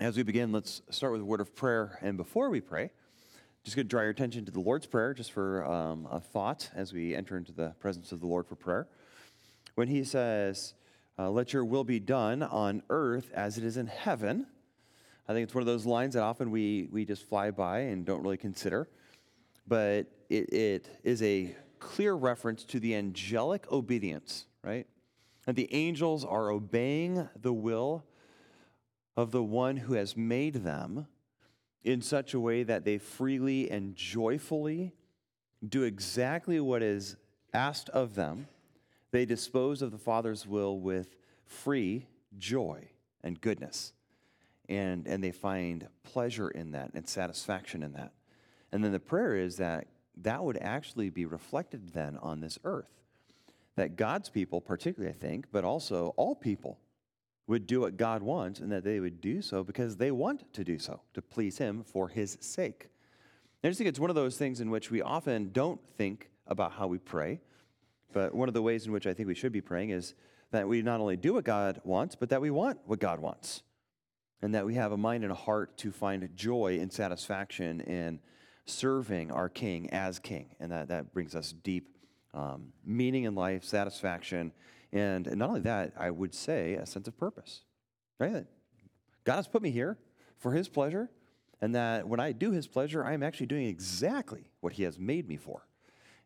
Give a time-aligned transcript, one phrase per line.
[0.00, 1.98] As we begin, let's start with a word of prayer.
[2.02, 2.90] And before we pray,
[3.64, 6.70] just going to draw your attention to the Lord's Prayer, just for um, a thought
[6.72, 8.86] as we enter into the presence of the Lord for prayer.
[9.74, 10.74] When he says,
[11.18, 14.46] uh, Let your will be done on earth as it is in heaven,
[15.26, 18.06] I think it's one of those lines that often we, we just fly by and
[18.06, 18.88] don't really consider.
[19.66, 24.86] But it, it is a clear reference to the angelic obedience, right?
[25.48, 28.04] And the angels are obeying the will
[29.18, 31.08] of the one who has made them
[31.82, 34.92] in such a way that they freely and joyfully
[35.68, 37.16] do exactly what is
[37.52, 38.46] asked of them.
[39.10, 42.06] They dispose of the Father's will with free
[42.38, 42.90] joy
[43.24, 43.92] and goodness.
[44.68, 48.12] And, and they find pleasure in that and satisfaction in that.
[48.70, 49.88] And then the prayer is that
[50.18, 53.02] that would actually be reflected then on this earth.
[53.74, 56.78] That God's people, particularly, I think, but also all people,
[57.48, 60.62] would do what God wants and that they would do so because they want to
[60.62, 62.88] do so, to please Him for His sake.
[63.62, 66.30] And I just think it's one of those things in which we often don't think
[66.46, 67.40] about how we pray,
[68.12, 70.14] but one of the ways in which I think we should be praying is
[70.52, 73.62] that we not only do what God wants, but that we want what God wants.
[74.40, 78.20] And that we have a mind and a heart to find joy and satisfaction in
[78.66, 80.54] serving our King as King.
[80.60, 81.88] And that, that brings us deep
[82.34, 84.52] um, meaning in life, satisfaction,
[84.92, 87.62] and, and not only that, I would say a sense of purpose,
[88.18, 88.46] right?
[89.24, 89.98] God has put me here
[90.38, 91.10] for His pleasure,
[91.60, 94.98] and that when I do His pleasure, I am actually doing exactly what He has
[94.98, 95.66] made me for.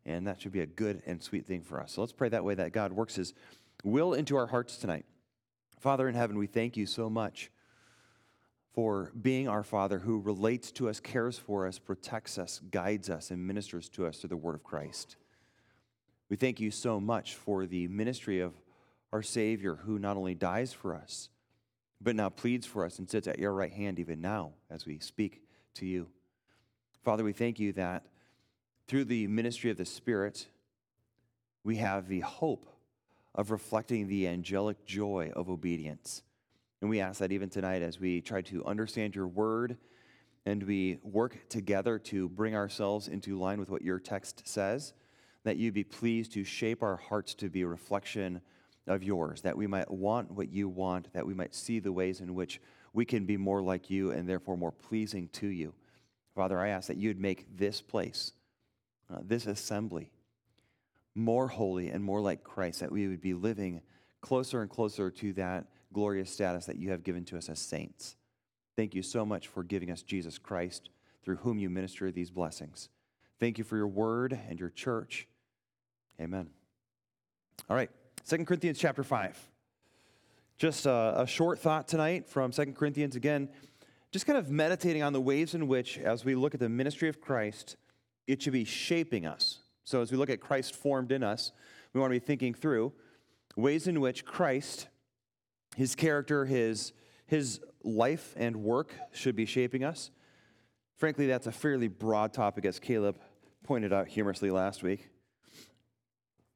[0.05, 1.93] And that should be a good and sweet thing for us.
[1.93, 3.35] So let's pray that way that God works His
[3.85, 5.05] will into our hearts tonight.
[5.81, 7.51] Father in heaven, we thank you so much
[8.73, 13.31] for being our Father who relates to us, cares for us, protects us, guides us,
[13.31, 15.17] and ministers to us through the Word of Christ.
[16.33, 18.55] We thank you so much for the ministry of
[19.13, 21.29] our Savior who not only dies for us,
[22.01, 24.99] but now pleads for us and sits at your right hand even now as we
[24.99, 25.43] speak
[25.75, 26.09] to you.
[27.05, 28.07] Father, we thank you that
[28.89, 30.47] through the ministry of the Spirit,
[31.65, 32.65] we have the hope
[33.35, 36.23] of reflecting the angelic joy of obedience.
[36.81, 39.77] And we ask that even tonight as we try to understand your word
[40.47, 44.95] and we work together to bring ourselves into line with what your text says
[45.45, 48.41] that you be pleased to shape our hearts to be a reflection
[48.87, 52.21] of yours, that we might want what you want, that we might see the ways
[52.21, 52.61] in which
[52.93, 55.73] we can be more like you and therefore more pleasing to you.
[56.35, 58.33] Father, I ask that you'd make this place,
[59.13, 60.11] uh, this assembly,
[61.15, 63.83] more holy and more like Christ, that we would be living
[64.21, 68.17] closer and closer to that glorious status that you have given to us as saints.
[68.77, 70.89] Thank you so much for giving us Jesus Christ,
[71.23, 72.89] through whom you minister these blessings.
[73.39, 75.29] Thank you for your word and your church.
[76.21, 76.49] Amen.
[77.69, 77.91] All right,
[78.23, 79.39] Second Corinthians chapter 5.
[80.59, 83.17] Just a, a short thought tonight from Second Corinthians.
[83.17, 83.49] Again,
[84.13, 87.09] just kind of meditating on the ways in which, as we look at the ministry
[87.09, 87.77] of Christ,
[88.27, 89.61] it should be shaping us.
[89.85, 91.53] So, as we look at Christ formed in us,
[91.93, 92.93] we want to be thinking through
[93.57, 94.89] ways in which Christ,
[95.77, 96.93] his character, his,
[97.27, 100.11] his life and work should be shaping us.
[100.97, 103.17] Frankly, that's a fairly broad topic, as Caleb
[103.65, 105.09] pointed out humorously last week.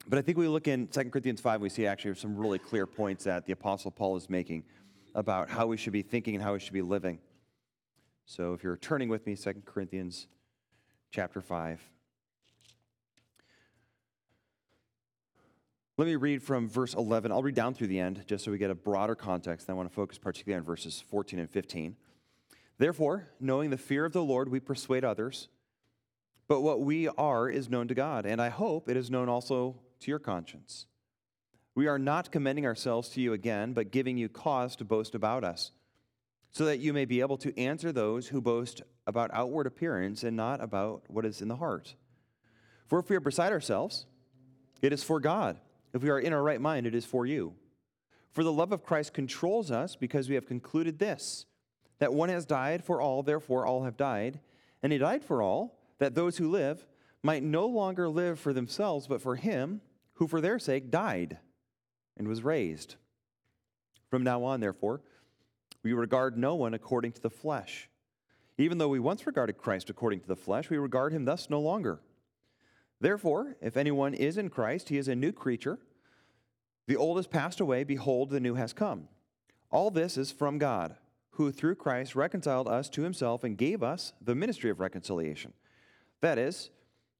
[0.09, 2.87] But I think we look in 2 Corinthians 5, we see actually some really clear
[2.87, 4.62] points that the Apostle Paul is making
[5.17, 7.19] about how we should be thinking and how we should be living.
[8.25, 10.28] So if you're turning with me, 2 Corinthians
[11.11, 11.81] chapter 5.
[15.99, 17.33] Let me read from verse 11.
[17.33, 19.69] I'll read down through the end just so we get a broader context.
[19.69, 21.97] I want to focus particularly on verses 14 and 15.
[22.78, 25.49] Therefore, knowing the fear of the Lord, we persuade others.
[26.47, 29.77] But what we are is known to God, and I hope it is known also
[30.01, 30.87] to your conscience.
[31.75, 35.45] We are not commending ourselves to you again, but giving you cause to boast about
[35.45, 35.73] us,
[36.51, 40.37] so that you may be able to answer those who boast about outward appearance and
[40.37, 41.95] not about what is in the heart.
[42.87, 44.07] For if we are beside ourselves,
[44.81, 45.59] it is for God.
[45.93, 47.55] If we are in our right mind, it is for you.
[48.33, 51.47] For the love of Christ controls us because we have concluded this
[51.99, 54.41] that one has died for all, therefore all have died.
[54.83, 56.87] And he died for all, that those who live
[57.22, 59.81] might no longer live for themselves, but for him
[60.16, 61.39] who for their sake died
[62.16, 62.97] and was raised.
[64.10, 65.03] From now on, therefore,
[65.83, 67.89] we regard no one according to the flesh.
[68.59, 71.60] Even though we once regarded Christ according to the flesh, we regard him thus no
[71.60, 72.01] longer.
[73.01, 75.78] Therefore, if anyone is in Christ, he is a new creature.
[76.86, 79.09] The old has passed away, behold, the new has come.
[79.71, 80.97] All this is from God,
[81.33, 85.53] who through Christ reconciled us to himself and gave us the ministry of reconciliation.
[86.22, 86.71] That is,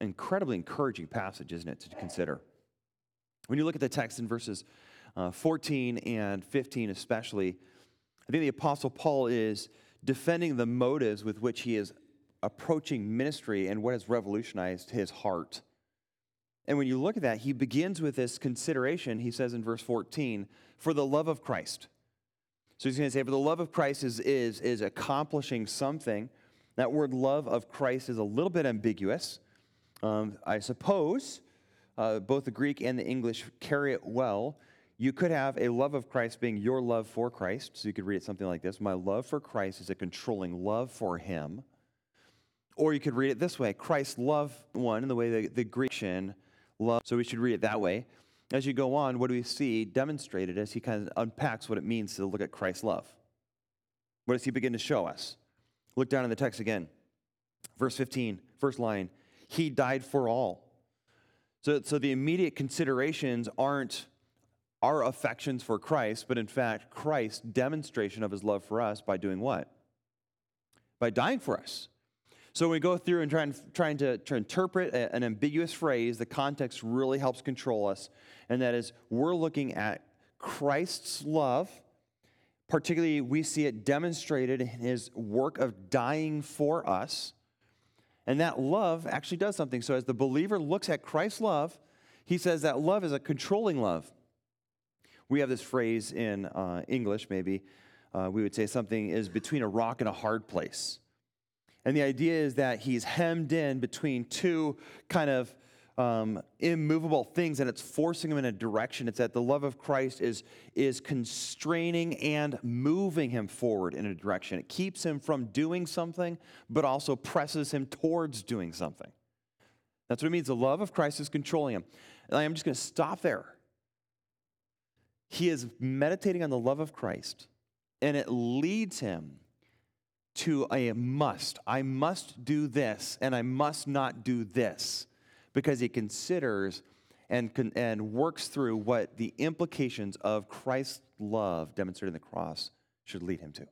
[0.00, 2.40] incredibly encouraging passage, isn't it, to consider?
[3.46, 4.64] When you look at the text in verses
[5.16, 7.56] uh, 14 and 15, especially,
[8.28, 9.68] I think the Apostle Paul is
[10.04, 11.92] defending the motives with which he is
[12.42, 15.62] approaching ministry and what has revolutionized his heart.
[16.66, 19.18] And when you look at that, he begins with this consideration.
[19.18, 20.46] He says in verse 14,
[20.78, 21.88] for the love of Christ.
[22.78, 26.30] So he's going to say, for the love of Christ is, is, is accomplishing something.
[26.76, 29.40] That word love of Christ is a little bit ambiguous.
[30.02, 31.40] Um, I suppose
[31.98, 34.58] uh, both the Greek and the English carry it well.
[34.96, 37.72] You could have a love of Christ being your love for Christ.
[37.74, 40.64] So you could read it something like this My love for Christ is a controlling
[40.64, 41.62] love for him.
[42.76, 45.64] Or you could read it this way Christ loved one in the way the, the
[45.64, 46.02] Greek
[46.78, 47.02] love.
[47.04, 48.06] So we should read it that way.
[48.52, 51.78] As you go on, what do we see demonstrated as he kind of unpacks what
[51.78, 53.06] it means to look at Christ's love?
[54.24, 55.36] What does he begin to show us?
[55.94, 56.88] Look down in the text again.
[57.78, 59.08] Verse 15, first line
[59.50, 60.64] He died for all.
[61.62, 64.06] So, so the immediate considerations aren't
[64.80, 69.16] our affections for Christ, but in fact, Christ's demonstration of his love for us by
[69.16, 69.68] doing what?
[71.00, 71.88] By dying for us.
[72.52, 76.16] So when we go through and trying, trying to, to interpret a, an ambiguous phrase,
[76.16, 78.08] the context really helps control us.
[78.48, 80.04] And that is, we're looking at
[80.38, 81.68] Christ's love.
[82.68, 87.32] Particularly, we see it demonstrated in his work of dying for us.
[88.26, 89.82] And that love actually does something.
[89.82, 91.78] So, as the believer looks at Christ's love,
[92.24, 94.10] he says that love is a controlling love.
[95.28, 97.62] We have this phrase in uh, English, maybe.
[98.12, 100.98] Uh, we would say something is between a rock and a hard place.
[101.84, 104.76] And the idea is that he's hemmed in between two
[105.08, 105.54] kind of
[106.00, 109.06] um, immovable things and it's forcing him in a direction.
[109.06, 110.42] It's that the love of Christ is,
[110.74, 114.58] is constraining and moving him forward in a direction.
[114.58, 116.38] It keeps him from doing something,
[116.70, 119.10] but also presses him towards doing something.
[120.08, 120.46] That's what it means.
[120.46, 121.84] The love of Christ is controlling him.
[122.28, 123.44] And I'm just going to stop there.
[125.28, 127.46] He is meditating on the love of Christ,
[128.02, 129.36] and it leads him
[130.34, 131.58] to a must.
[131.66, 135.06] I must do this, and I must not do this,
[135.52, 136.82] because he considers
[137.28, 142.70] and, and works through what the implications of Christ's love demonstrated in the cross
[143.04, 143.66] should lead him to.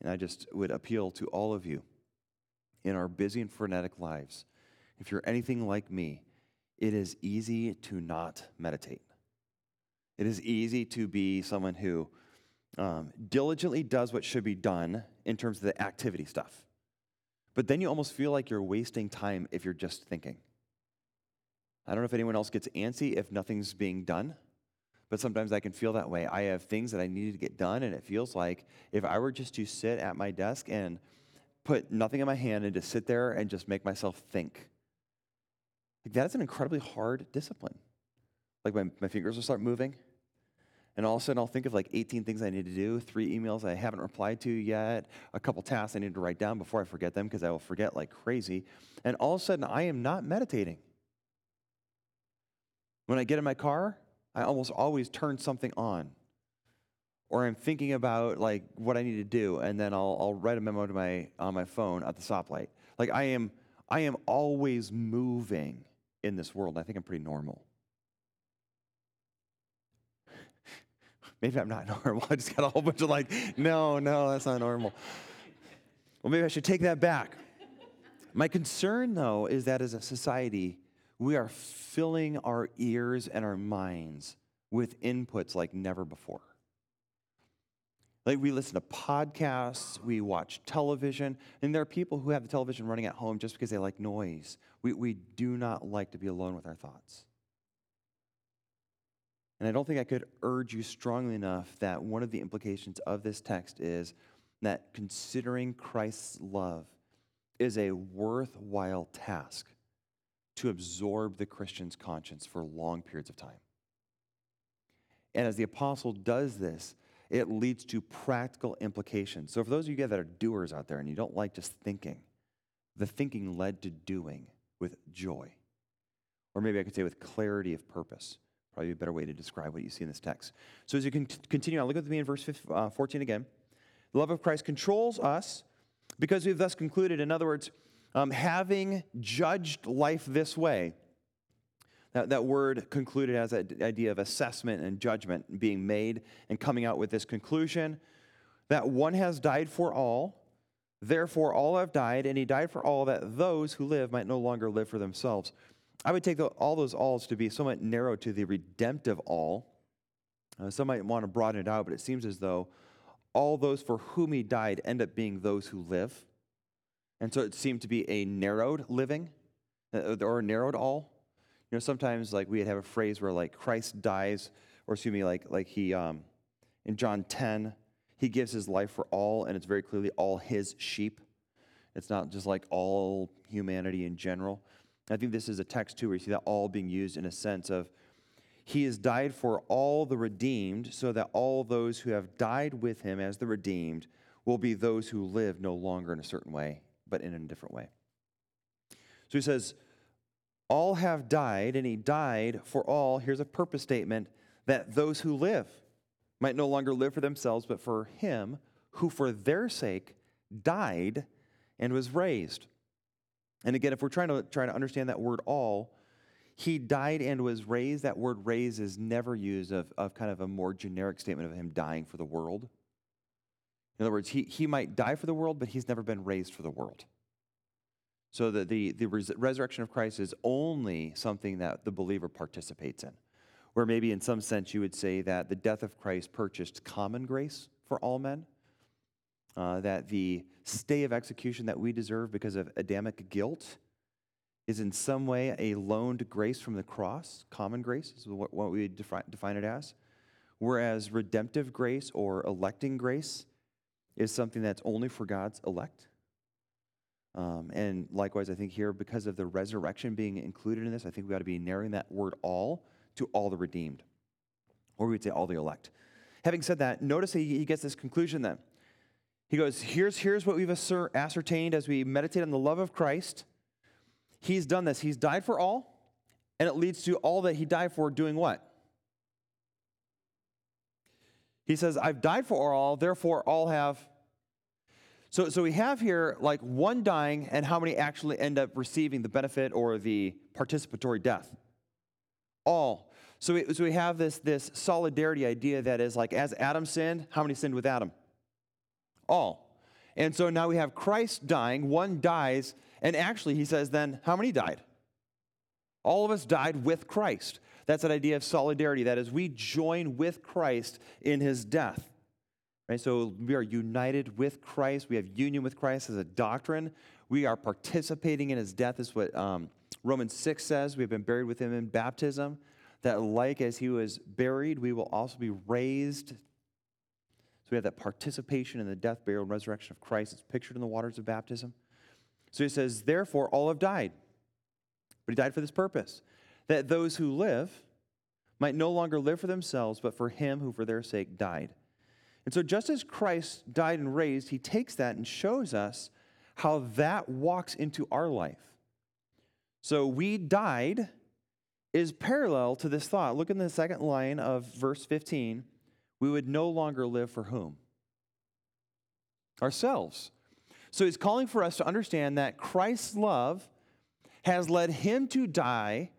[0.00, 1.82] And I just would appeal to all of you
[2.84, 4.44] in our busy and frenetic lives.
[4.98, 6.22] If you're anything like me,
[6.78, 9.02] it is easy to not meditate.
[10.18, 12.08] It is easy to be someone who
[12.78, 16.64] um, diligently does what should be done in terms of the activity stuff.
[17.54, 20.38] But then you almost feel like you're wasting time if you're just thinking.
[21.86, 24.34] I don't know if anyone else gets antsy if nothing's being done,
[25.08, 26.26] but sometimes I can feel that way.
[26.26, 29.18] I have things that I need to get done, and it feels like if I
[29.18, 30.98] were just to sit at my desk and
[31.64, 34.68] put nothing in my hand and just sit there and just make myself think,
[36.04, 37.78] like that is an incredibly hard discipline.
[38.64, 39.96] Like my, my fingers will start moving,
[40.96, 43.00] and all of a sudden, I'll think of like 18 things I need to do,
[43.00, 46.58] three emails I haven't replied to yet, a couple tasks I need to write down
[46.58, 48.64] before I forget them because I will forget like crazy.
[49.02, 50.76] And all of a sudden, I am not meditating.
[53.06, 53.98] When I get in my car,
[54.34, 56.10] I almost always turn something on.
[57.28, 60.58] Or I'm thinking about like what I need to do, and then I'll, I'll write
[60.58, 62.68] a memo to my, on my phone at the stoplight.
[62.98, 63.50] Like I am,
[63.88, 65.84] I am always moving
[66.22, 66.78] in this world.
[66.78, 67.62] I think I'm pretty normal.
[71.42, 72.26] maybe I'm not normal.
[72.30, 74.92] I just got a whole bunch of like, no, no, that's not normal.
[76.22, 77.36] Well, maybe I should take that back.
[78.34, 80.78] My concern, though, is that as a society,
[81.22, 84.36] we are filling our ears and our minds
[84.70, 86.40] with inputs like never before.
[88.24, 92.48] Like we listen to podcasts, we watch television, and there are people who have the
[92.48, 94.56] television running at home just because they like noise.
[94.82, 97.24] We, we do not like to be alone with our thoughts.
[99.58, 102.98] And I don't think I could urge you strongly enough that one of the implications
[103.00, 104.14] of this text is
[104.62, 106.86] that considering Christ's love
[107.58, 109.71] is a worthwhile task
[110.56, 113.60] to absorb the Christian's conscience for long periods of time.
[115.34, 116.94] And as the apostle does this,
[117.30, 119.52] it leads to practical implications.
[119.52, 121.72] So, for those of you that are doers out there and you don't like just
[121.82, 122.20] thinking,
[122.96, 124.46] the thinking led to doing
[124.78, 125.50] with joy.
[126.54, 128.36] Or maybe I could say with clarity of purpose.
[128.74, 130.52] Probably a better way to describe what you see in this text.
[130.86, 133.46] So as you can continue on, look with me in verse uh, 14 again.
[134.12, 135.62] The love of Christ controls us
[136.18, 137.70] Because we've thus concluded, in other words,
[138.14, 140.94] um, having judged life this way,
[142.12, 146.84] that, that word concluded as that idea of assessment and judgment being made and coming
[146.84, 147.98] out with this conclusion
[148.68, 150.42] that one has died for all,
[151.00, 154.38] therefore all have died, and he died for all that those who live might no
[154.38, 155.52] longer live for themselves.
[156.04, 159.66] I would take the, all those alls to be somewhat narrow to the redemptive all.
[160.62, 162.68] Uh, some might want to broaden it out, but it seems as though
[163.32, 166.24] all those for whom he died end up being those who live.
[167.22, 169.30] And so it seemed to be a narrowed living
[169.94, 171.08] uh, or a narrowed all.
[171.70, 174.50] You know, sometimes like we'd have a phrase where like Christ dies,
[174.88, 176.22] or excuse me, like like he um,
[176.84, 177.74] in John 10,
[178.16, 181.20] he gives his life for all, and it's very clearly all his sheep.
[181.94, 184.60] It's not just like all humanity in general.
[185.08, 187.24] I think this is a text too where you see that all being used in
[187.24, 187.88] a sense of
[188.64, 193.02] he has died for all the redeemed, so that all those who have died with
[193.02, 194.08] him as the redeemed
[194.44, 197.74] will be those who live no longer in a certain way, but in a different
[197.74, 197.88] way.
[199.28, 199.74] So he says,
[200.68, 203.18] all have died, and he died for all.
[203.18, 204.28] Here's a purpose statement
[204.64, 205.68] that those who live
[206.40, 208.58] might no longer live for themselves, but for him
[208.92, 210.16] who for their sake
[210.62, 211.26] died
[211.78, 212.66] and was raised.
[213.64, 215.92] And again, if we're trying to try to understand that word all,
[216.56, 218.04] he died and was raised.
[218.04, 221.54] That word raised is never used of, of kind of a more generic statement of
[221.54, 222.68] him dying for the world.
[223.98, 226.54] In other words, he, he might die for the world, but he's never been raised
[226.54, 227.04] for the world.
[228.30, 233.12] So the, the, res- resurrection of Christ is only something that the believer participates in.
[233.74, 237.26] Where maybe in some sense you would say that the death of Christ purchased common
[237.26, 238.46] grace for all men,
[239.56, 243.76] uh, that the stay of execution that we deserve because of Adamic guilt
[244.66, 247.44] is in some way a loaned grace from the cross.
[247.50, 249.94] Common grace is what, what we define, define it as.
[250.58, 253.46] Whereas redemptive grace or electing grace
[254.16, 256.08] is something that's only for God's elect.
[257.34, 261.10] Um, and likewise, I think here, because of the resurrection being included in this, I
[261.10, 262.84] think we ought to be narrowing that word all
[263.16, 264.02] to all the redeemed,
[264.98, 265.90] or we would say all the elect.
[266.44, 268.58] Having said that, notice he, he gets this conclusion then.
[269.48, 273.44] He goes, here's, here's what we've ascertained as we meditate on the love of Christ.
[274.40, 275.00] He's done this.
[275.00, 276.00] He's died for all,
[276.58, 278.71] and it leads to all that he died for doing what?
[281.64, 284.04] He says, I've died for all, therefore all have
[285.32, 289.22] so, so we have here like one dying, and how many actually end up receiving
[289.22, 291.50] the benefit or the participatory death?
[292.66, 293.10] All.
[293.38, 297.28] So we, so we have this, this solidarity idea that is like as Adam sinned,
[297.30, 298.12] how many sinned with Adam?
[299.26, 299.74] All.
[300.18, 304.36] And so now we have Christ dying, one dies, and actually he says then, how
[304.36, 304.82] many died?
[306.02, 307.58] All of us died with Christ.
[307.86, 309.04] That's that idea of solidarity.
[309.04, 312.08] That is, we join with Christ in his death.
[312.88, 313.00] Right?
[313.00, 315.08] So we are united with Christ.
[315.08, 316.92] We have union with Christ as a doctrine.
[317.28, 319.70] We are participating in his death, is what um,
[320.04, 320.96] Romans 6 says.
[320.96, 322.58] We have been buried with him in baptism.
[323.02, 326.28] That, like as he was buried, we will also be raised.
[326.30, 326.36] So
[327.70, 330.34] we have that participation in the death, burial, and resurrection of Christ.
[330.34, 331.72] It's pictured in the waters of baptism.
[332.50, 334.12] So he says, Therefore, all have died.
[335.24, 336.22] But he died for this purpose
[336.72, 337.70] that those who live
[338.58, 341.74] might no longer live for themselves, but for him who for their sake died
[342.44, 346.10] and so, just as Christ died and raised, he takes that and shows us
[346.56, 348.58] how that walks into our life.
[349.80, 351.08] So, we died
[351.92, 353.36] is parallel to this thought.
[353.36, 355.64] Look in the second line of verse 15.
[356.20, 357.76] We would no longer live for whom?
[359.60, 360.32] Ourselves.
[360.90, 363.68] So, he's calling for us to understand that Christ's love
[364.44, 366.10] has led him to die.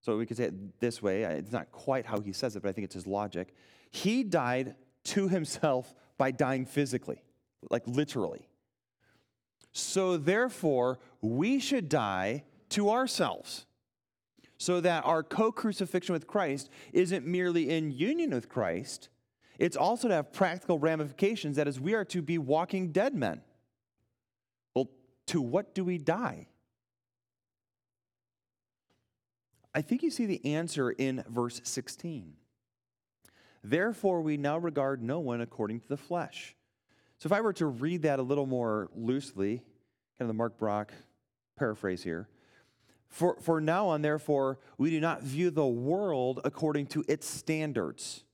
[0.00, 1.22] So, we could say it this way.
[1.22, 3.54] It's not quite how he says it, but I think it's his logic.
[3.90, 7.22] He died to himself by dying physically,
[7.70, 8.48] like literally.
[9.72, 13.66] So therefore, we should die to ourselves
[14.58, 19.08] so that our co crucifixion with Christ isn't merely in union with Christ,
[19.58, 21.56] it's also to have practical ramifications.
[21.56, 23.40] That is, we are to be walking dead men.
[24.74, 24.90] Well,
[25.28, 26.46] to what do we die?
[29.74, 32.34] I think you see the answer in verse 16.
[33.62, 36.56] Therefore, we now regard no one according to the flesh.
[37.18, 39.58] So, if I were to read that a little more loosely,
[40.18, 40.92] kind of the Mark Brock
[41.58, 42.28] paraphrase here,
[43.08, 48.24] for, for now on, therefore, we do not view the world according to its standards.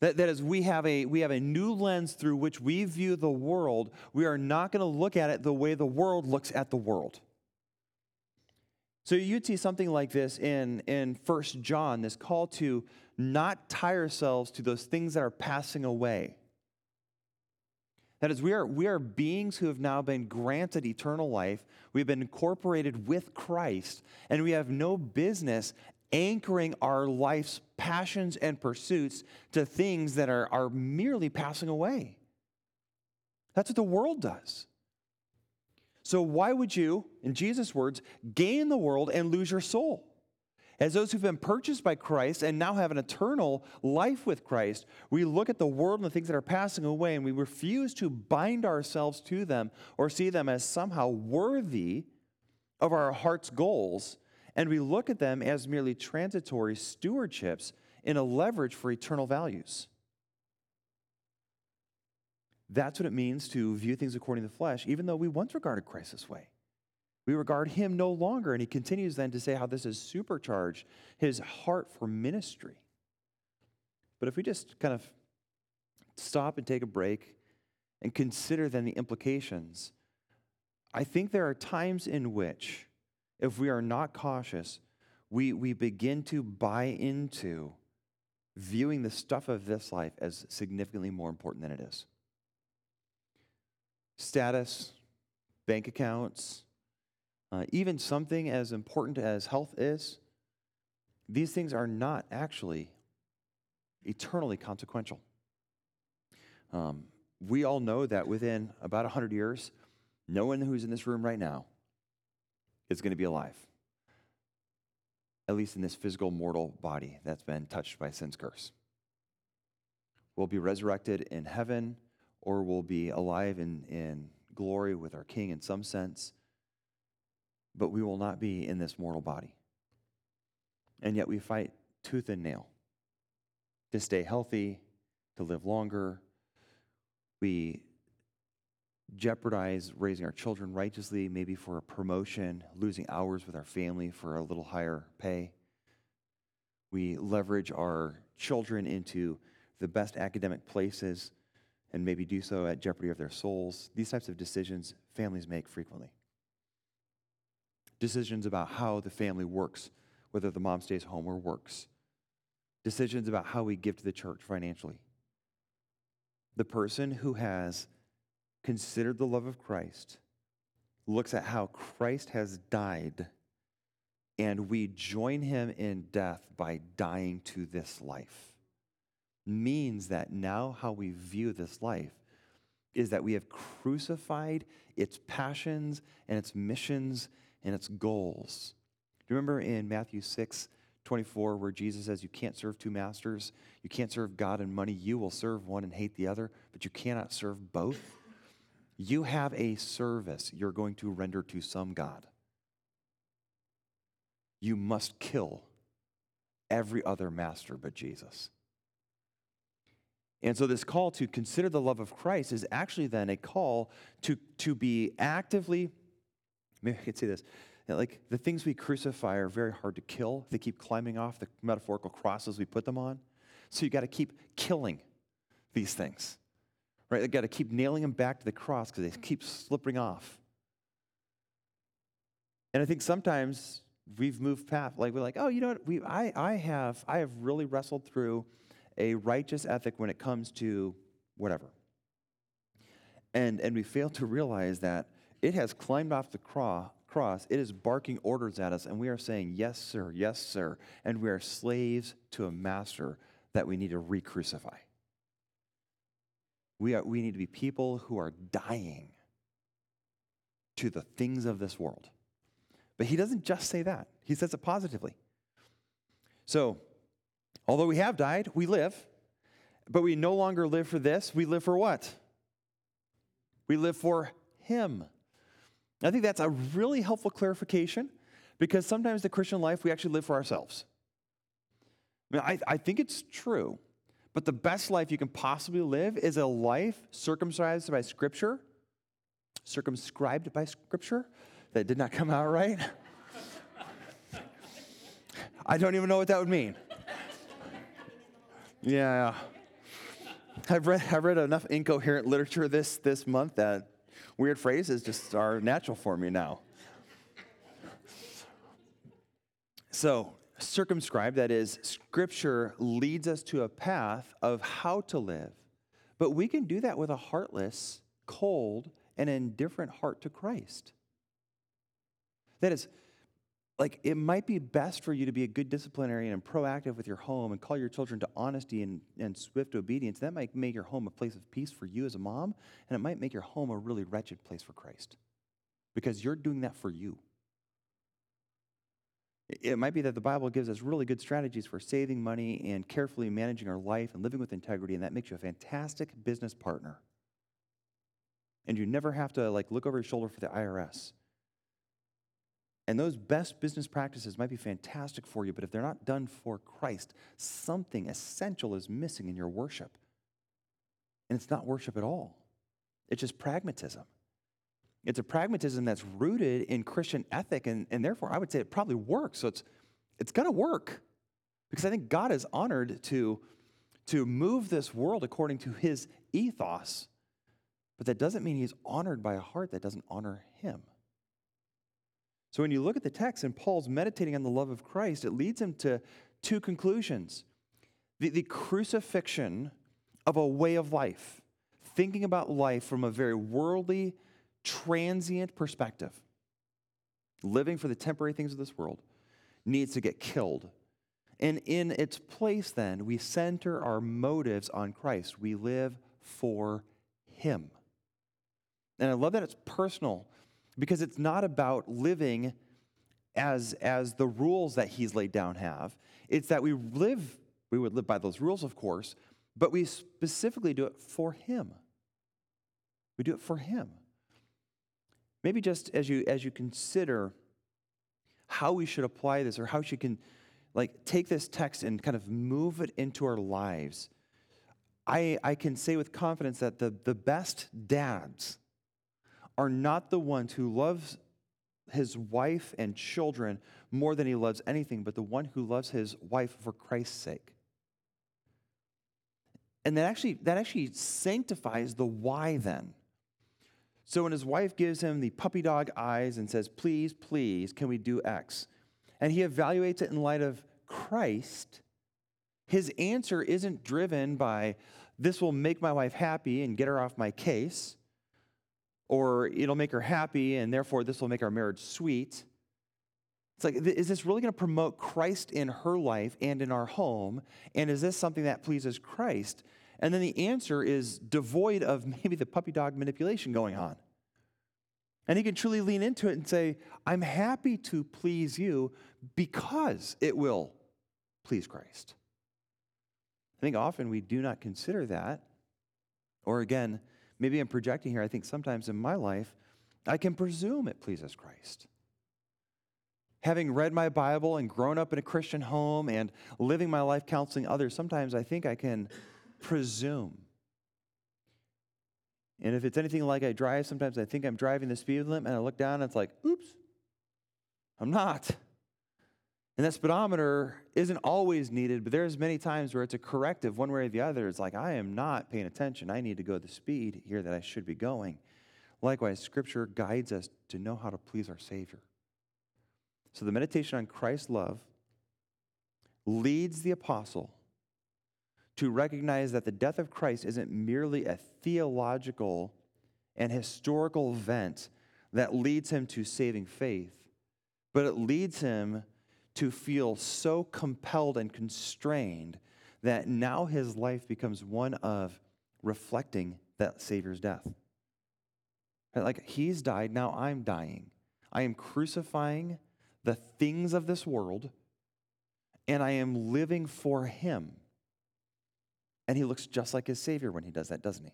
[0.00, 3.16] That, that is, we have, a, we have a new lens through which we view
[3.16, 3.90] the world.
[4.12, 6.76] We are not going to look at it the way the world looks at the
[6.76, 7.20] world.
[9.08, 12.84] So you'd see something like this in, in 1 John, this call to
[13.16, 16.36] not tie ourselves to those things that are passing away.
[18.20, 21.64] That is, we are, we are beings who have now been granted eternal life.
[21.94, 25.72] We've been incorporated with Christ, and we have no business
[26.12, 32.18] anchoring our life's passions and pursuits to things that are, are merely passing away.
[33.54, 34.66] That's what the world does.
[36.08, 38.00] So, why would you, in Jesus' words,
[38.34, 40.06] gain the world and lose your soul?
[40.80, 44.86] As those who've been purchased by Christ and now have an eternal life with Christ,
[45.10, 47.92] we look at the world and the things that are passing away and we refuse
[47.92, 52.06] to bind ourselves to them or see them as somehow worthy
[52.80, 54.16] of our heart's goals.
[54.56, 57.72] And we look at them as merely transitory stewardships
[58.02, 59.88] in a leverage for eternal values.
[62.70, 65.54] That's what it means to view things according to the flesh, even though we once
[65.54, 66.48] regarded Christ this way.
[67.26, 68.54] We regard him no longer.
[68.54, 70.86] And he continues then to say how this has supercharged
[71.18, 72.76] his heart for ministry.
[74.20, 75.02] But if we just kind of
[76.16, 77.34] stop and take a break
[78.02, 79.92] and consider then the implications,
[80.92, 82.86] I think there are times in which,
[83.38, 84.80] if we are not cautious,
[85.30, 87.72] we, we begin to buy into
[88.56, 92.06] viewing the stuff of this life as significantly more important than it is.
[94.18, 94.92] Status,
[95.66, 96.64] bank accounts,
[97.50, 100.18] uh, even something as important as health is,
[101.28, 102.90] these things are not actually
[104.04, 105.20] eternally consequential.
[106.72, 107.04] Um,
[107.40, 109.70] we all know that within about 100 years,
[110.26, 111.64] no one who's in this room right now
[112.90, 113.56] is going to be alive,
[115.46, 118.72] at least in this physical mortal body that's been touched by sin's curse.
[120.36, 121.96] We'll be resurrected in heaven,
[122.40, 126.32] or we'll be alive in, in glory with our King in some sense
[127.78, 129.54] but we will not be in this mortal body.
[131.00, 132.66] And yet we fight tooth and nail
[133.92, 134.80] to stay healthy,
[135.36, 136.20] to live longer.
[137.40, 137.80] We
[139.14, 144.36] jeopardize raising our children righteously, maybe for a promotion, losing hours with our family for
[144.36, 145.52] a little higher pay.
[146.90, 149.38] We leverage our children into
[149.78, 151.30] the best academic places
[151.92, 153.90] and maybe do so at jeopardy of their souls.
[153.94, 156.10] These types of decisions families make frequently
[158.00, 159.90] decisions about how the family works,
[160.30, 161.86] whether the mom stays home or works,
[162.84, 164.98] decisions about how we give to the church financially.
[166.56, 167.86] The person who has
[168.62, 170.18] considered the love of Christ
[171.06, 173.26] looks at how Christ has died,
[174.38, 178.52] and we join him in death by dying to this life.
[179.48, 182.12] Means that now how we view this life
[182.94, 187.28] is that we have crucified its passions and its missions
[187.64, 188.74] and its goals.
[189.20, 190.68] Do you remember in Matthew 6
[191.04, 193.52] 24, where Jesus says, You can't serve two masters?
[193.82, 194.92] You can't serve God and money.
[194.92, 197.98] You will serve one and hate the other, but you cannot serve both.
[198.98, 202.26] You have a service you're going to render to some God.
[204.60, 205.62] You must kill
[206.68, 208.50] every other master but Jesus.
[210.42, 213.90] And so, this call to consider the love of Christ is actually then a call
[214.22, 215.90] to, to be actively
[216.82, 217.42] Maybe I could say this.
[217.88, 220.46] like the things we crucify are very hard to kill.
[220.50, 223.18] They keep climbing off the metaphorical crosses we put them on.
[223.70, 225.00] So you got to keep killing
[225.72, 226.38] these things.
[227.10, 227.22] Right?
[227.22, 230.38] You got to keep nailing them back to the cross because they keep slipping off.
[232.74, 233.82] And I think sometimes
[234.18, 235.86] we've moved past, like we're like, oh, you know what?
[235.86, 238.44] We, I, I have, I have really wrestled through
[238.98, 240.94] a righteous ethic when it comes to
[241.36, 241.70] whatever.
[243.32, 245.08] And, and we fail to realize that
[245.40, 247.46] it has climbed off the cross.
[247.48, 250.78] It is barking orders at us, and we are saying, Yes, sir, yes, sir.
[251.04, 253.18] And we are slaves to a master
[253.54, 254.76] that we need to re crucify.
[256.78, 259.08] We, are, we need to be people who are dying
[260.76, 262.08] to the things of this world.
[262.98, 265.14] But he doesn't just say that, he says it positively.
[266.46, 266.78] So,
[267.68, 268.96] although we have died, we live,
[269.88, 271.34] but we no longer live for this.
[271.34, 272.12] We live for what?
[273.68, 275.04] We live for him.
[276.02, 278.08] I think that's a really helpful clarification
[278.58, 280.84] because sometimes the Christian life we actually live for ourselves.
[282.32, 283.78] I mean, I, I think it's true,
[284.34, 288.60] but the best life you can possibly live is a life circumcised by Scripture,
[289.64, 291.26] circumscribed by Scripture.
[291.74, 292.78] That did not come out right.
[295.66, 296.76] I don't even know what that would mean.
[298.88, 299.34] Yeah.
[300.70, 303.90] I've read, I've read enough incoherent literature this, this month that
[304.38, 306.60] weird phrases just are natural for me now.
[309.90, 315.52] So, circumscribed, that is, scripture leads us to a path of how to live.
[316.18, 320.92] But we can do that with a heartless cold, and indifferent heart to Christ.
[322.60, 322.86] That is,
[323.78, 327.06] like, it might be best for you to be a good disciplinarian and proactive with
[327.06, 330.18] your home and call your children to honesty and, and swift obedience.
[330.18, 332.54] That might make your home a place of peace for you as a mom,
[332.88, 335.16] and it might make your home a really wretched place for Christ
[335.94, 337.18] because you're doing that for you.
[339.48, 342.86] It might be that the Bible gives us really good strategies for saving money and
[342.86, 346.52] carefully managing our life and living with integrity, and that makes you a fantastic business
[346.52, 346.98] partner.
[348.66, 351.12] And you never have to like look over your shoulder for the IRS.
[352.88, 356.26] And those best business practices might be fantastic for you, but if they're not done
[356.26, 359.98] for Christ, something essential is missing in your worship.
[361.28, 362.38] And it's not worship at all,
[363.10, 364.04] it's just pragmatism.
[365.04, 368.70] It's a pragmatism that's rooted in Christian ethic, and, and therefore I would say it
[368.70, 369.38] probably works.
[369.38, 369.62] So it's,
[370.18, 371.02] it's going to work
[371.70, 373.38] because I think God is honored to,
[374.06, 377.06] to move this world according to his ethos,
[377.98, 380.82] but that doesn't mean he's honored by a heart that doesn't honor him.
[382.50, 385.24] So when you look at the text and Paul's meditating on the love of Christ,
[385.24, 386.00] it leads him to
[386.42, 387.44] two conclusions
[388.20, 389.70] the, the crucifixion
[390.26, 391.40] of a way of life,
[391.94, 394.14] thinking about life from a very worldly,
[394.64, 396.12] transient perspective,
[397.42, 399.02] living for the temporary things of this world,
[399.64, 400.68] needs to get killed.
[401.38, 405.40] And in its place, then, we center our motives on Christ.
[405.40, 406.82] We live for
[407.30, 407.70] Him.
[408.98, 410.26] And I love that it's personal
[410.78, 412.52] because it's not about living
[413.34, 415.96] as, as the rules that He's laid down have.
[416.28, 417.38] It's that we live,
[417.70, 419.16] we would live by those rules, of course,
[419.56, 421.72] but we specifically do it for Him.
[423.16, 423.90] We do it for Him.
[425.42, 427.32] Maybe just as you as you consider
[428.46, 430.18] how we should apply this or how she can
[430.74, 434.08] like take this text and kind of move it into our lives.
[435.06, 438.58] I, I can say with confidence that the, the best dads
[439.58, 441.18] are not the ones who loves
[441.92, 443.58] his wife and children
[443.90, 447.52] more than he loves anything, but the one who loves his wife for Christ's sake.
[449.84, 452.94] And that actually that actually sanctifies the why then.
[454.04, 457.88] So when his wife gives him the puppy dog eyes and says, Please, please, can
[457.88, 458.66] we do X?
[459.20, 461.82] And he evaluates it in light of Christ,
[462.66, 464.76] his answer isn't driven by,
[465.18, 467.97] This will make my wife happy and get her off my case,
[469.08, 472.44] or it'll make her happy and therefore this will make our marriage sweet.
[473.56, 476.86] It's like, is this really going to promote Christ in her life and in our
[476.86, 477.42] home?
[477.74, 479.64] And is this something that pleases Christ?
[479.98, 483.96] And then the answer is devoid of maybe the puppy dog manipulation going on.
[485.26, 488.92] And he can truly lean into it and say, I'm happy to please you
[489.36, 490.72] because it will
[491.44, 492.14] please Christ.
[493.58, 495.42] I think often we do not consider that.
[496.44, 497.00] Or again,
[497.38, 498.22] maybe I'm projecting here.
[498.22, 499.54] I think sometimes in my life,
[500.06, 501.86] I can presume it pleases Christ.
[503.42, 507.24] Having read my Bible and grown up in a Christian home and living my life
[507.26, 509.08] counseling others, sometimes I think I can
[509.60, 510.38] presume.
[512.60, 515.46] And if it's anything like I drive, sometimes I think I'm driving the speed limit
[515.46, 516.66] and I look down and it's like, oops,
[518.00, 518.50] I'm not.
[519.78, 523.92] And that speedometer isn't always needed, but there's many times where it's a corrective one
[523.92, 524.48] way or the other.
[524.48, 526.10] It's like, I am not paying attention.
[526.10, 528.38] I need to go the speed here that I should be going.
[529.02, 532.00] Likewise, Scripture guides us to know how to please our Savior.
[533.32, 534.80] So the meditation on Christ's love
[536.26, 537.54] leads the apostle
[538.78, 542.72] to recognize that the death of Christ isn't merely a theological
[543.36, 544.88] and historical event
[545.32, 547.14] that leads him to saving faith,
[547.92, 549.04] but it leads him
[549.58, 552.60] to feel so compelled and constrained
[553.02, 555.40] that now his life becomes one of
[555.82, 557.66] reflecting that Savior's death.
[559.16, 561.10] Like he's died, now I'm dying.
[561.52, 562.78] I am crucifying
[563.24, 564.70] the things of this world,
[565.88, 567.72] and I am living for him.
[569.26, 571.32] And he looks just like his Savior when he does that, doesn't he?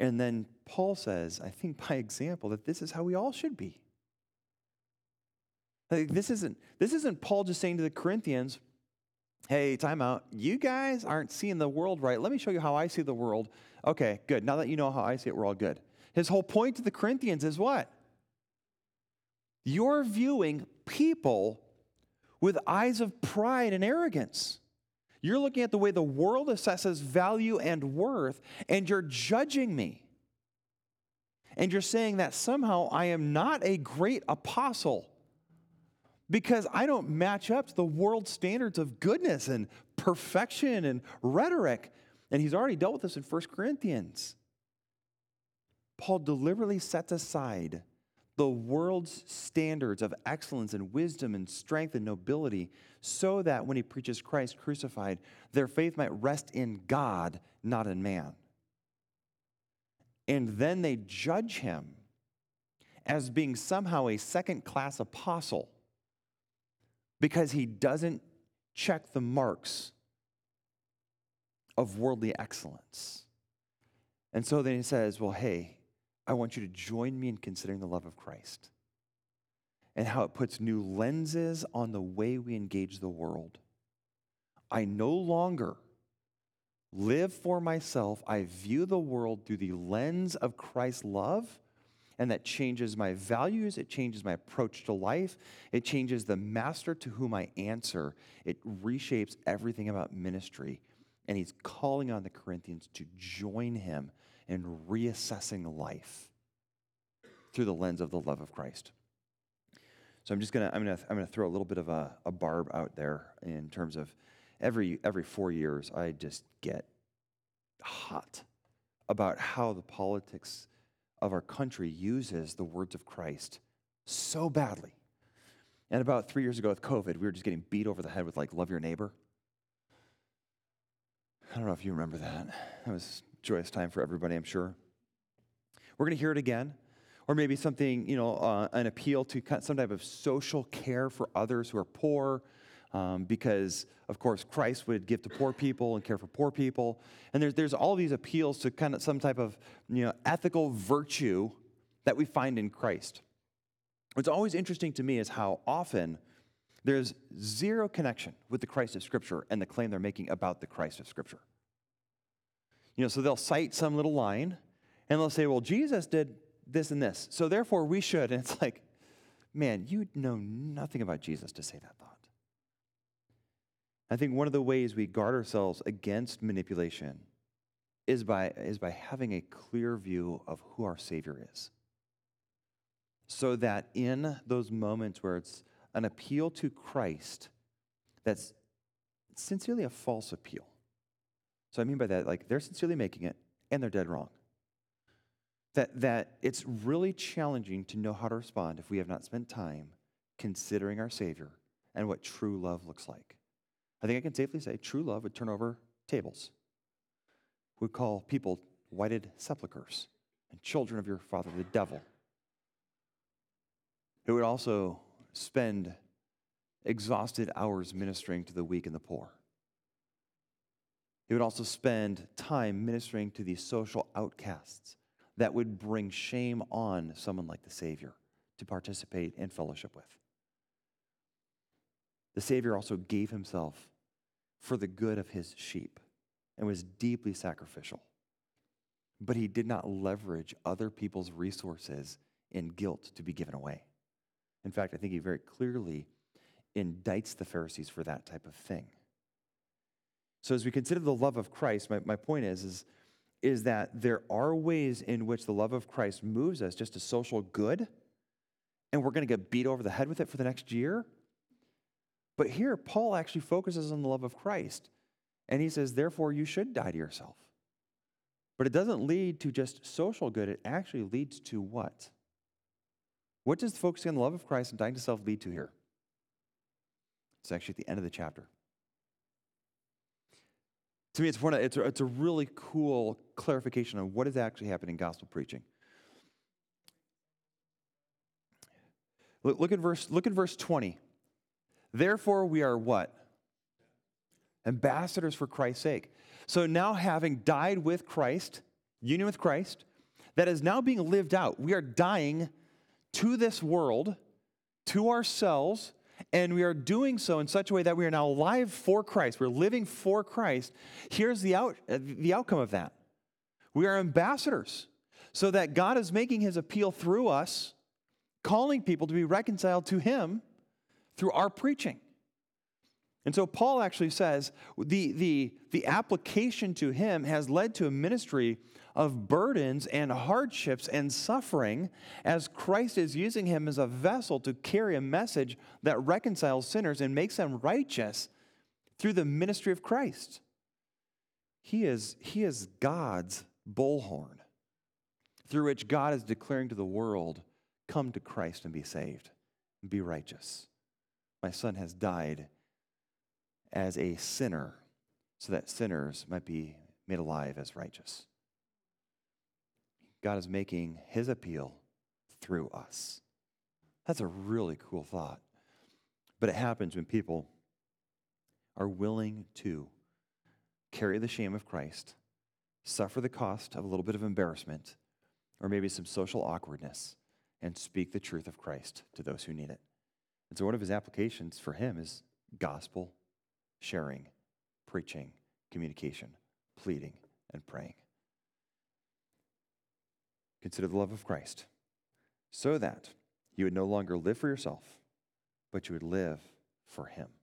[0.00, 3.56] And then Paul says, I think by example, that this is how we all should
[3.56, 3.81] be.
[5.92, 8.58] Like, this, isn't, this isn't Paul just saying to the Corinthians,
[9.50, 10.24] hey, time out.
[10.30, 12.18] You guys aren't seeing the world right.
[12.18, 13.50] Let me show you how I see the world.
[13.86, 14.42] Okay, good.
[14.42, 15.80] Now that you know how I see it, we're all good.
[16.14, 17.92] His whole point to the Corinthians is what?
[19.66, 21.60] You're viewing people
[22.40, 24.60] with eyes of pride and arrogance.
[25.20, 30.04] You're looking at the way the world assesses value and worth, and you're judging me.
[31.54, 35.11] And you're saying that somehow I am not a great apostle
[36.32, 41.92] because I don't match up to the world standards of goodness and perfection and rhetoric.
[42.30, 44.34] And he's already dealt with this in 1 Corinthians.
[45.98, 47.82] Paul deliberately sets aside
[48.36, 52.70] the world's standards of excellence and wisdom and strength and nobility
[53.02, 55.18] so that when he preaches Christ crucified,
[55.52, 58.32] their faith might rest in God, not in man.
[60.26, 61.90] And then they judge him
[63.04, 65.68] as being somehow a second class apostle
[67.22, 68.20] because he doesn't
[68.74, 69.92] check the marks
[71.78, 73.22] of worldly excellence.
[74.32, 75.76] And so then he says, Well, hey,
[76.26, 78.70] I want you to join me in considering the love of Christ
[79.94, 83.58] and how it puts new lenses on the way we engage the world.
[84.68, 85.76] I no longer
[86.92, 91.60] live for myself, I view the world through the lens of Christ's love.
[92.22, 93.78] And that changes my values.
[93.78, 95.36] It changes my approach to life.
[95.72, 98.14] It changes the master to whom I answer.
[98.44, 100.80] It reshapes everything about ministry.
[101.26, 104.12] And he's calling on the Corinthians to join him
[104.46, 106.28] in reassessing life
[107.52, 108.92] through the lens of the love of Christ.
[110.22, 112.30] So I'm just gonna I'm gonna I'm gonna throw a little bit of a, a
[112.30, 114.14] barb out there in terms of
[114.60, 116.84] every every four years I just get
[117.80, 118.44] hot
[119.08, 120.68] about how the politics
[121.22, 123.60] of our country uses the words of Christ
[124.04, 124.96] so badly.
[125.90, 128.24] And about three years ago with COVID, we were just getting beat over the head
[128.24, 129.12] with like love your neighbor.
[131.52, 132.48] I don't know if you remember that.
[132.84, 134.74] That was joyous time for everybody, I'm sure.
[135.96, 136.74] We're going to hear it again.
[137.28, 141.30] Or maybe something, you know, uh, an appeal to some type of social care for
[141.36, 142.42] others who are poor,
[142.92, 147.00] um, because, of course, Christ would give to poor people and care for poor people.
[147.32, 149.56] And there's, there's all these appeals to kind of some type of,
[149.88, 151.50] you know, ethical virtue
[152.04, 153.22] that we find in Christ.
[154.14, 156.18] What's always interesting to me is how often
[156.84, 160.66] there's zero connection with the Christ of Scripture and the claim they're making about the
[160.66, 161.40] Christ of Scripture.
[162.96, 164.58] You know, so they'll cite some little line
[165.08, 166.34] and they'll say, well, Jesus did
[166.66, 168.32] this and this, so therefore we should.
[168.32, 168.82] And it's like,
[169.54, 172.11] man, you know nothing about Jesus to say that thought.
[174.12, 177.18] I think one of the ways we guard ourselves against manipulation
[178.06, 181.70] is by, is by having a clear view of who our Savior is.
[183.26, 187.48] So that in those moments where it's an appeal to Christ
[188.22, 188.52] that's
[189.34, 190.66] sincerely a false appeal,
[191.70, 193.36] so I mean by that, like they're sincerely making it
[193.70, 194.28] and they're dead wrong.
[195.72, 199.48] That, that it's really challenging to know how to respond if we have not spent
[199.48, 199.86] time
[200.36, 201.52] considering our Savior
[201.94, 203.36] and what true love looks like.
[204.02, 206.50] I think I can safely say true love would turn over tables,
[207.80, 208.60] would call people
[208.90, 210.08] whited sepulchres
[210.50, 212.00] and children of your father, the devil.
[214.26, 215.00] It would also
[215.32, 215.94] spend
[216.84, 219.32] exhausted hours ministering to the weak and the poor.
[221.28, 224.96] He would also spend time ministering to these social outcasts
[225.36, 228.14] that would bring shame on someone like the Savior
[228.58, 230.04] to participate in fellowship with.
[232.34, 233.88] The Savior also gave himself
[234.62, 236.00] for the good of his sheep
[236.56, 238.00] and was deeply sacrificial.
[239.20, 242.18] But he did not leverage other people's resources
[242.52, 243.82] in guilt to be given away.
[244.64, 246.06] In fact, I think he very clearly
[246.76, 248.86] indicts the Pharisees for that type of thing.
[250.42, 252.84] So as we consider the love of Christ, my, my point is, is,
[253.42, 257.00] is that there are ways in which the love of Christ moves us just to
[257.00, 257.88] social good,
[258.92, 261.04] and we're going to get beat over the head with it for the next year.
[262.36, 264.88] But here, Paul actually focuses on the love of Christ,
[265.48, 267.36] and he says, therefore, you should die to yourself.
[268.58, 272.10] But it doesn't lead to just social good, it actually leads to what?
[273.44, 275.72] What does focusing on the love of Christ and dying to self lead to here?
[277.40, 278.48] It's actually at the end of the chapter
[281.14, 284.36] to me, it's, one of, it's, a, it's a really cool clarification of what is
[284.36, 285.62] actually happening in gospel preaching.
[289.42, 290.98] Look, look, at verse, look at verse 20.
[291.92, 293.14] Therefore, we are what?
[294.66, 296.10] Ambassadors for Christ's sake.
[296.46, 298.62] So now, having died with Christ,
[299.00, 299.84] union with Christ,
[300.36, 301.60] that is now being lived out.
[301.60, 302.48] We are dying
[303.14, 304.16] to this world,
[304.86, 305.92] to ourselves,
[306.32, 309.04] and we are doing so in such a way that we are now alive for
[309.04, 309.40] Christ.
[309.40, 310.72] We're living for Christ.
[311.10, 312.92] Here's the, out, uh, the outcome of that
[313.74, 314.86] we are ambassadors,
[315.32, 317.72] so that God is making his appeal through us,
[318.42, 320.42] calling people to be reconciled to him
[321.22, 322.00] through our preaching.
[323.24, 327.92] And so Paul actually says the, the, the application to him has led to a
[327.92, 328.58] ministry
[328.96, 331.90] of burdens and hardships and suffering
[332.24, 337.00] as Christ is using him as a vessel to carry a message that reconciles sinners
[337.00, 338.28] and makes them righteous
[338.98, 340.40] through the ministry of Christ.
[341.60, 344.40] He is, he is God's bullhorn
[345.48, 347.42] through which God is declaring to the world,
[347.86, 349.30] Come to Christ and be saved,
[349.82, 350.66] and be righteous.
[351.42, 352.46] My son has died
[353.72, 354.74] as a sinner
[355.38, 356.76] so that sinners might be
[357.08, 358.26] made alive as righteous.
[360.22, 361.74] God is making his appeal
[362.40, 363.20] through us.
[364.06, 365.40] That's a really cool thought.
[366.38, 367.48] But it happens when people
[368.76, 369.88] are willing to
[370.92, 372.14] carry the shame of Christ,
[372.84, 374.96] suffer the cost of a little bit of embarrassment,
[375.60, 377.16] or maybe some social awkwardness,
[377.60, 379.80] and speak the truth of Christ to those who need it.
[380.52, 382.24] And so, one of his applications for him is
[382.58, 383.14] gospel
[383.80, 384.28] sharing,
[384.86, 385.30] preaching,
[385.70, 386.28] communication,
[386.76, 387.14] pleading,
[387.54, 387.94] and praying.
[390.60, 391.64] Consider the love of Christ
[392.50, 393.08] so that
[393.56, 394.82] you would no longer live for yourself,
[395.72, 396.40] but you would live
[396.86, 397.28] for him.